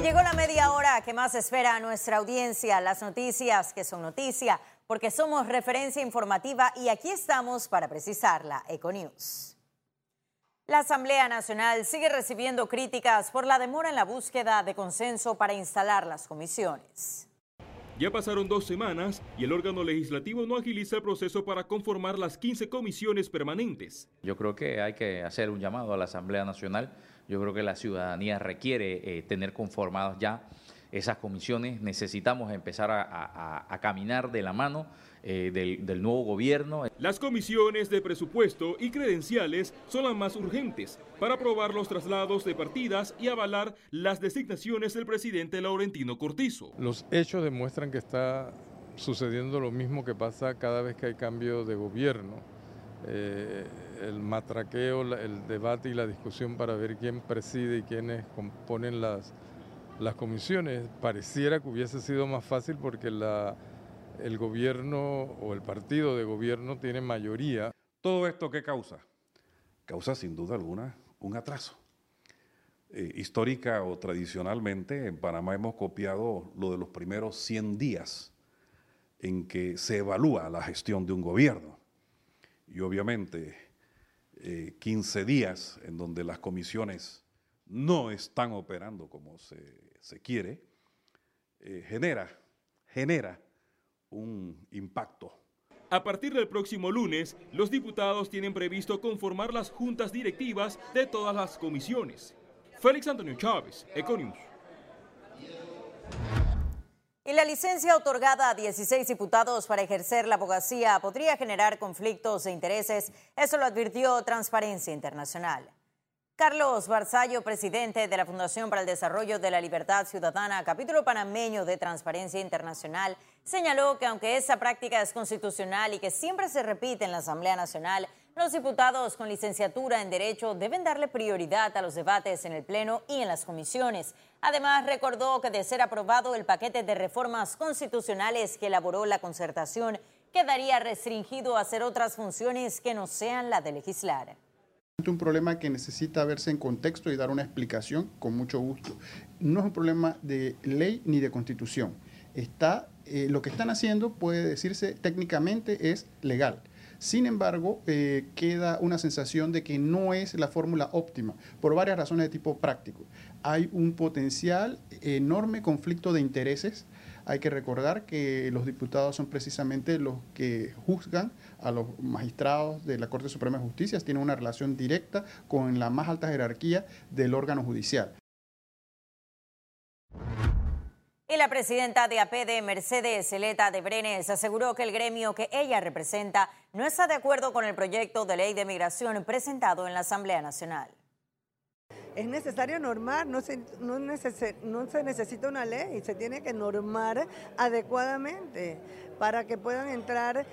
[0.00, 4.00] Y llegó la media hora que más espera a nuestra audiencia, las noticias que son
[4.00, 9.58] noticia, porque somos referencia informativa y aquí estamos para precisarla, Econews.
[10.66, 15.52] La Asamblea Nacional sigue recibiendo críticas por la demora en la búsqueda de consenso para
[15.52, 17.28] instalar las comisiones.
[17.98, 22.38] Ya pasaron dos semanas y el órgano legislativo no agiliza el proceso para conformar las
[22.38, 24.08] 15 comisiones permanentes.
[24.22, 26.90] Yo creo que hay que hacer un llamado a la Asamblea Nacional.
[27.30, 30.42] Yo creo que la ciudadanía requiere eh, tener conformadas ya
[30.92, 31.80] esas comisiones.
[31.80, 34.86] Necesitamos empezar a caminar de la mano
[35.22, 36.84] eh, del, nuevo gobierno.
[36.98, 42.54] Las comisiones de presupuesto y credenciales son las más urgentes para aprobar los traslados de
[42.54, 46.72] partidas y avalar las designaciones del presidente Laurentino Cortizo.
[46.78, 48.54] Los hechos demuestran que está
[48.96, 52.42] sucediendo lo mismo que pasa cada vez que hay cambio de gobierno.
[53.06, 53.66] Eh,
[54.02, 59.32] el matraqueo, el debate y la discusión para ver quién preside y quiénes componen las,
[59.98, 60.88] las comisiones.
[61.00, 63.56] Pareciera que hubiese sido más fácil porque la
[64.22, 67.72] el gobierno o el partido de gobierno tiene mayoría.
[68.00, 68.98] ¿Todo esto qué causa?
[69.84, 71.76] Causa sin duda alguna un atraso.
[72.90, 78.32] Eh, histórica o tradicionalmente en Panamá hemos copiado lo de los primeros 100 días
[79.20, 81.78] en que se evalúa la gestión de un gobierno.
[82.70, 83.56] Y obviamente
[84.78, 87.24] 15 eh, días en donde las comisiones
[87.66, 90.62] no están operando como se, quiere,
[91.60, 92.28] eh, genera,
[92.86, 93.40] genera
[94.08, 95.32] un impacto.
[95.90, 101.34] A partir del próximo lunes, los diputados tienen previsto conformar las juntas directivas de todas
[101.34, 102.34] las comisiones.
[102.80, 104.38] Félix Antonio Chávez, Econius.
[107.22, 112.52] Y la licencia otorgada a 16 diputados para ejercer la abogacía podría generar conflictos de
[112.52, 113.12] intereses.
[113.36, 115.70] Eso lo advirtió Transparencia Internacional.
[116.34, 121.66] Carlos Barzallo, presidente de la Fundación para el Desarrollo de la Libertad Ciudadana, capítulo panameño
[121.66, 127.04] de Transparencia Internacional, señaló que aunque esa práctica es constitucional y que siempre se repite
[127.04, 131.94] en la Asamblea Nacional, los diputados con licenciatura en Derecho deben darle prioridad a los
[131.94, 134.14] debates en el Pleno y en las comisiones.
[134.40, 139.98] Además, recordó que de ser aprobado el paquete de reformas constitucionales que elaboró la concertación,
[140.32, 144.36] quedaría restringido a hacer otras funciones que no sean la de legislar
[145.08, 148.98] un problema que necesita verse en contexto y dar una explicación con mucho gusto.
[149.38, 151.94] No es un problema de ley ni de constitución.
[152.34, 156.62] Está, eh, lo que están haciendo puede decirse técnicamente es legal.
[157.00, 161.96] Sin embargo, eh, queda una sensación de que no es la fórmula óptima por varias
[161.96, 163.04] razones de tipo práctico.
[163.42, 166.86] Hay un potencial enorme conflicto de intereses
[167.30, 172.98] hay que recordar que los diputados son precisamente los que juzgan a los magistrados de
[172.98, 177.34] la Corte Suprema de Justicia, tienen una relación directa con la más alta jerarquía del
[177.34, 178.14] órgano judicial.
[181.30, 185.78] Y la presidenta de APD, Mercedes Celeta de Brenes, aseguró que el gremio que ella
[185.78, 190.00] representa no está de acuerdo con el proyecto de ley de migración presentado en la
[190.00, 190.90] Asamblea Nacional.
[192.16, 197.28] Es necesario normar, no se, no, no se necesita una ley, se tiene que normar
[197.56, 198.76] adecuadamente
[199.20, 200.44] para que puedan entrar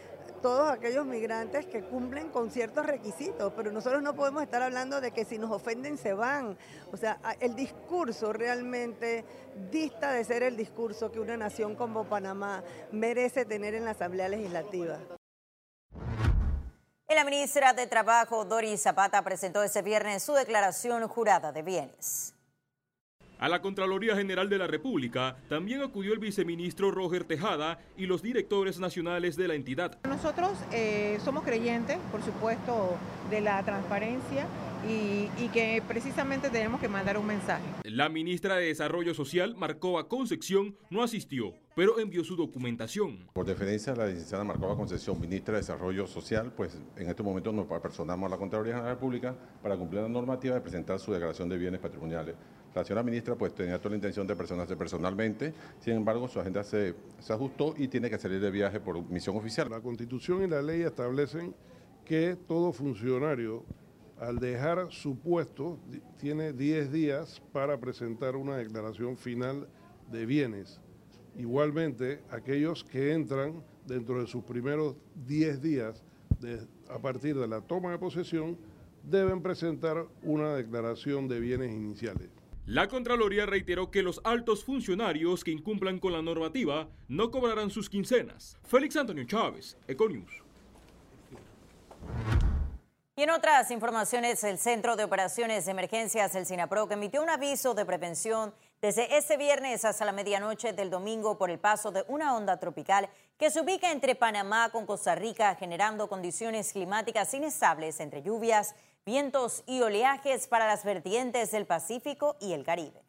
[0.41, 5.11] todos aquellos migrantes que cumplen con ciertos requisitos, pero nosotros no podemos estar hablando de
[5.11, 6.57] que si nos ofenden se van.
[6.91, 9.25] O sea, el discurso realmente
[9.71, 14.29] dista de ser el discurso que una nación como Panamá merece tener en la Asamblea
[14.29, 14.99] Legislativa.
[17.09, 22.36] La ministra de Trabajo, Doris Zapata, presentó ese viernes su declaración jurada de bienes.
[23.39, 28.23] A la Contraloría General de la República también acudió el viceministro Roger Tejada y los
[28.23, 29.99] directores nacionales de la entidad.
[30.05, 32.97] Nosotros eh, somos creyentes, por supuesto,
[33.29, 34.47] de la transparencia
[34.87, 37.63] y, que precisamente tenemos que mandar un mensaje.
[37.83, 43.27] La ministra de Desarrollo Social, Marcova Concepción, no asistió, pero envió su documentación.
[43.33, 47.51] Por deferencia a la licenciada Marcova Concepción, ministra de Desarrollo Social, pues en este momento
[47.51, 51.11] nos personamos a la Contraloría de la República para cumplir la normativa de presentar su
[51.11, 52.35] declaración de bienes patrimoniales.
[52.77, 56.63] La señora ministra pues tenía toda la intención de personarse personalmente, sin embargo su agenda
[56.63, 59.67] se, se ajustó y tiene que salir de viaje por misión oficial.
[59.67, 61.55] La Constitución y la ley establecen
[62.05, 63.65] que todo funcionario
[64.19, 65.79] al dejar su puesto,
[66.19, 69.67] tiene 10 días para presentar una declaración final
[70.11, 70.79] de bienes.
[71.35, 74.95] Igualmente, aquellos que entran dentro de sus primeros
[75.27, 76.03] 10 días
[76.89, 78.57] a partir de la toma de posesión,
[79.03, 82.36] deben presentar una declaración de bienes iniciales.
[82.67, 87.89] La Contraloría reiteró que los altos funcionarios que incumplan con la normativa no cobrarán sus
[87.89, 88.57] quincenas.
[88.65, 90.43] Félix Antonio Chávez, Econius.
[93.15, 97.73] Y en otras informaciones, el Centro de Operaciones de Emergencias, el SINAPRO, emitió un aviso
[97.73, 102.35] de prevención desde este viernes hasta la medianoche del domingo por el paso de una
[102.35, 108.21] onda tropical que se ubica entre Panamá con Costa Rica, generando condiciones climáticas inestables entre
[108.21, 108.75] lluvias,
[109.07, 113.01] vientos y oleajes para las vertientes del Pacífico y el Caribe.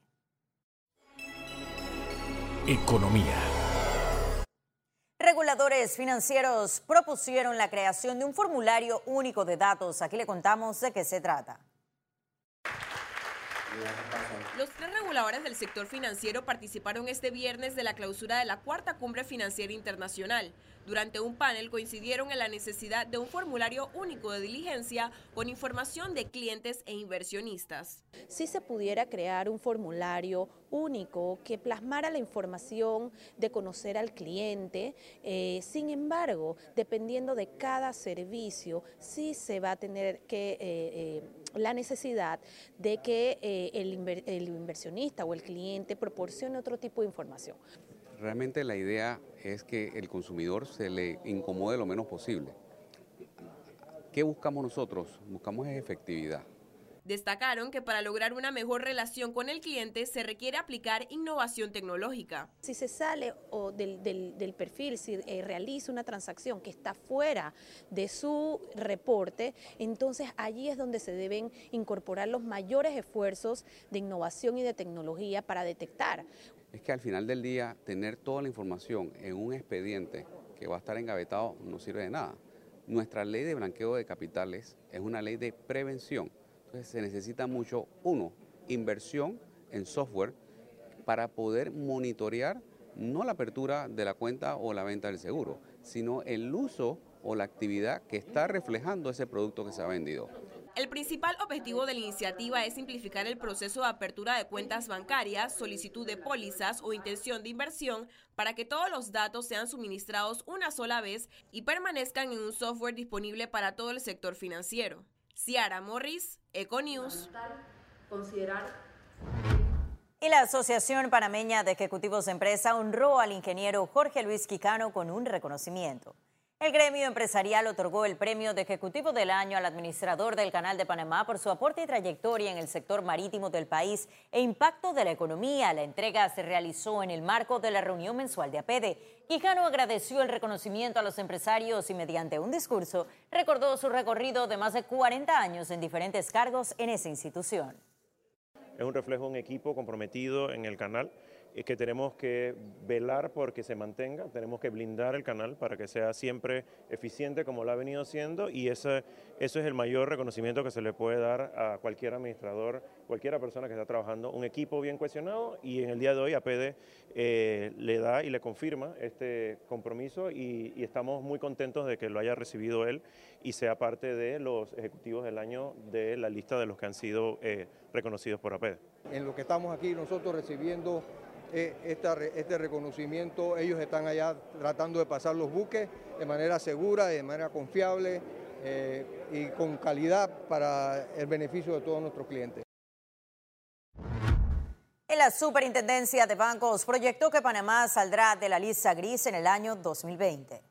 [2.69, 3.35] Economía.
[5.19, 10.01] Reguladores financieros propusieron la creación de un formulario único de datos.
[10.01, 11.59] Aquí le contamos de qué se trata.
[14.57, 18.99] Los tres reguladores del sector financiero participaron este viernes de la clausura de la cuarta
[18.99, 20.53] cumbre financiera internacional.
[20.89, 26.15] Durante un panel coincidieron en la necesidad de un formulario único de diligencia con información
[26.15, 28.05] de clientes e inversionistas.
[28.27, 34.95] Si se pudiera crear un formulario único que plasmara la información de conocer al cliente,
[35.23, 41.23] eh, sin embargo, dependiendo de cada servicio, sí se va a tener que eh, eh,
[41.55, 42.41] la necesidad
[42.79, 43.39] de que
[43.75, 47.59] el, el inversionista o el cliente proporcione otro tipo de información.
[48.21, 52.53] Realmente la idea es que el consumidor se le incomode lo menos posible.
[54.13, 55.21] ¿Qué buscamos nosotros?
[55.29, 56.43] Buscamos efectividad.
[57.05, 62.51] Destacaron que para lograr una mejor relación con el cliente se requiere aplicar innovación tecnológica.
[62.61, 67.55] Si se sale o del, perfil, si eh, realiza una transacción que está fuera
[67.89, 74.59] de su reporte, entonces allí es donde se deben incorporar los mayores esfuerzos de innovación
[74.59, 76.27] y de tecnología para detectar
[76.79, 80.27] es que al final del día tener toda la información en un expediente
[80.57, 82.37] que va a estar engavetado no sirve de nada.
[82.87, 86.31] Nuestra ley de blanqueo de capitales es una ley de prevención.
[86.67, 88.33] Entonces se necesita mucho, uno,
[88.69, 89.41] inversión
[89.73, 90.35] en software
[91.05, 92.63] para poder monitorear
[92.95, 97.35] no la apertura de la cuenta o la venta del seguro, sino el uso o
[97.35, 100.29] la actividad que está reflejando ese producto que se ha vendido.
[100.79, 105.53] El principal objetivo de la iniciativa es simplificar el proceso de apertura de cuentas bancarias,
[105.53, 110.71] solicitud de pólizas o intención de inversión para que todos los datos sean suministrados una
[110.71, 115.05] sola vez y permanezcan en un software disponible para todo el sector financiero.
[115.35, 117.29] Ciara Morris, Econews.
[120.21, 125.11] Y la Asociación Panameña de Ejecutivos de Empresa honró al ingeniero Jorge Luis Quicano con
[125.11, 126.15] un reconocimiento.
[126.61, 130.87] El gremio empresarial otorgó el premio de Ejecutivo del Año al administrador del Canal de
[130.87, 135.05] Panamá por su aporte y trayectoria en el sector marítimo del país e impacto de
[135.05, 135.73] la economía.
[135.73, 138.99] La entrega se realizó en el marco de la reunión mensual de APEDE.
[139.29, 144.57] Quijano agradeció el reconocimiento a los empresarios y mediante un discurso recordó su recorrido de
[144.57, 147.77] más de 40 años en diferentes cargos en esa institución.
[148.77, 151.13] Es un reflejo de un equipo comprometido en el canal
[151.65, 152.55] que tenemos que
[152.87, 157.65] velar porque se mantenga, tenemos que blindar el canal para que sea siempre eficiente como
[157.65, 159.05] lo ha venido siendo y ese,
[159.41, 163.67] eso es el mayor reconocimiento que se le puede dar a cualquier administrador, cualquier persona
[163.67, 166.77] que está trabajando, un equipo bien cuestionado y en el día de hoy APD
[167.15, 172.19] eh, le da y le confirma este compromiso y, estamos muy contentos de que lo
[172.19, 173.03] haya recibido él
[173.43, 176.95] y sea parte de los ejecutivos del año de la lista de los que han
[176.95, 178.79] sido eh, reconocidos por APD.
[179.13, 181.03] En lo que estamos aquí nosotros recibiendo
[181.53, 183.57] eh, este reconocimiento.
[183.57, 188.21] Ellos están allá tratando de pasar los buques de manera segura, de manera confiable
[188.65, 192.65] eh, y con calidad para el beneficio de todos nuestros clientes.
[195.11, 199.47] En la Superintendencia de Bancos proyectó que Panamá saldrá de la lista gris en el
[199.47, 200.68] año 2020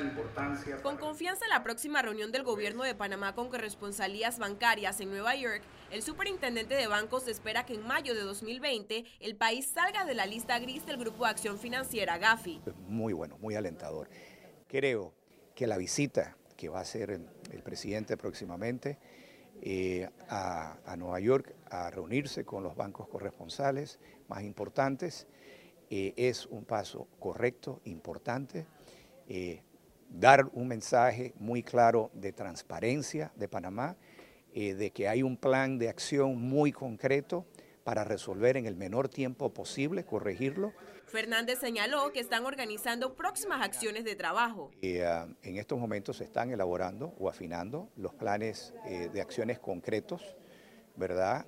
[0.00, 0.82] importancia.
[0.82, 5.34] Con confianza en la próxima reunión del gobierno de Panamá con corresponsalías bancarias en Nueva
[5.34, 10.14] York, el superintendente de bancos espera que en mayo de 2020 el país salga de
[10.14, 12.62] la lista gris del Grupo de Acción Financiera GAFI.
[12.88, 14.08] Muy bueno, muy alentador.
[14.68, 15.14] Creo
[15.54, 18.98] que la visita que va a hacer el, presidente próximamente
[19.62, 23.98] eh, a, Nueva York a reunirse con los bancos corresponsales
[24.28, 25.26] más importantes
[25.90, 28.66] eh, es un paso correcto, importante.
[29.28, 29.62] Eh,
[30.08, 33.96] dar un mensaje muy claro de transparencia de Panamá,
[34.54, 37.44] eh, de que hay un plan de acción muy concreto
[37.82, 40.72] para resolver en el menor tiempo posible, corregirlo.
[41.06, 44.70] Fernández señaló que están organizando próximas acciones de trabajo.
[44.80, 45.04] Eh,
[45.42, 48.74] en estos momentos se están elaborando o afinando los planes
[49.12, 50.36] de acciones concretos,
[50.96, 51.46] ¿verdad?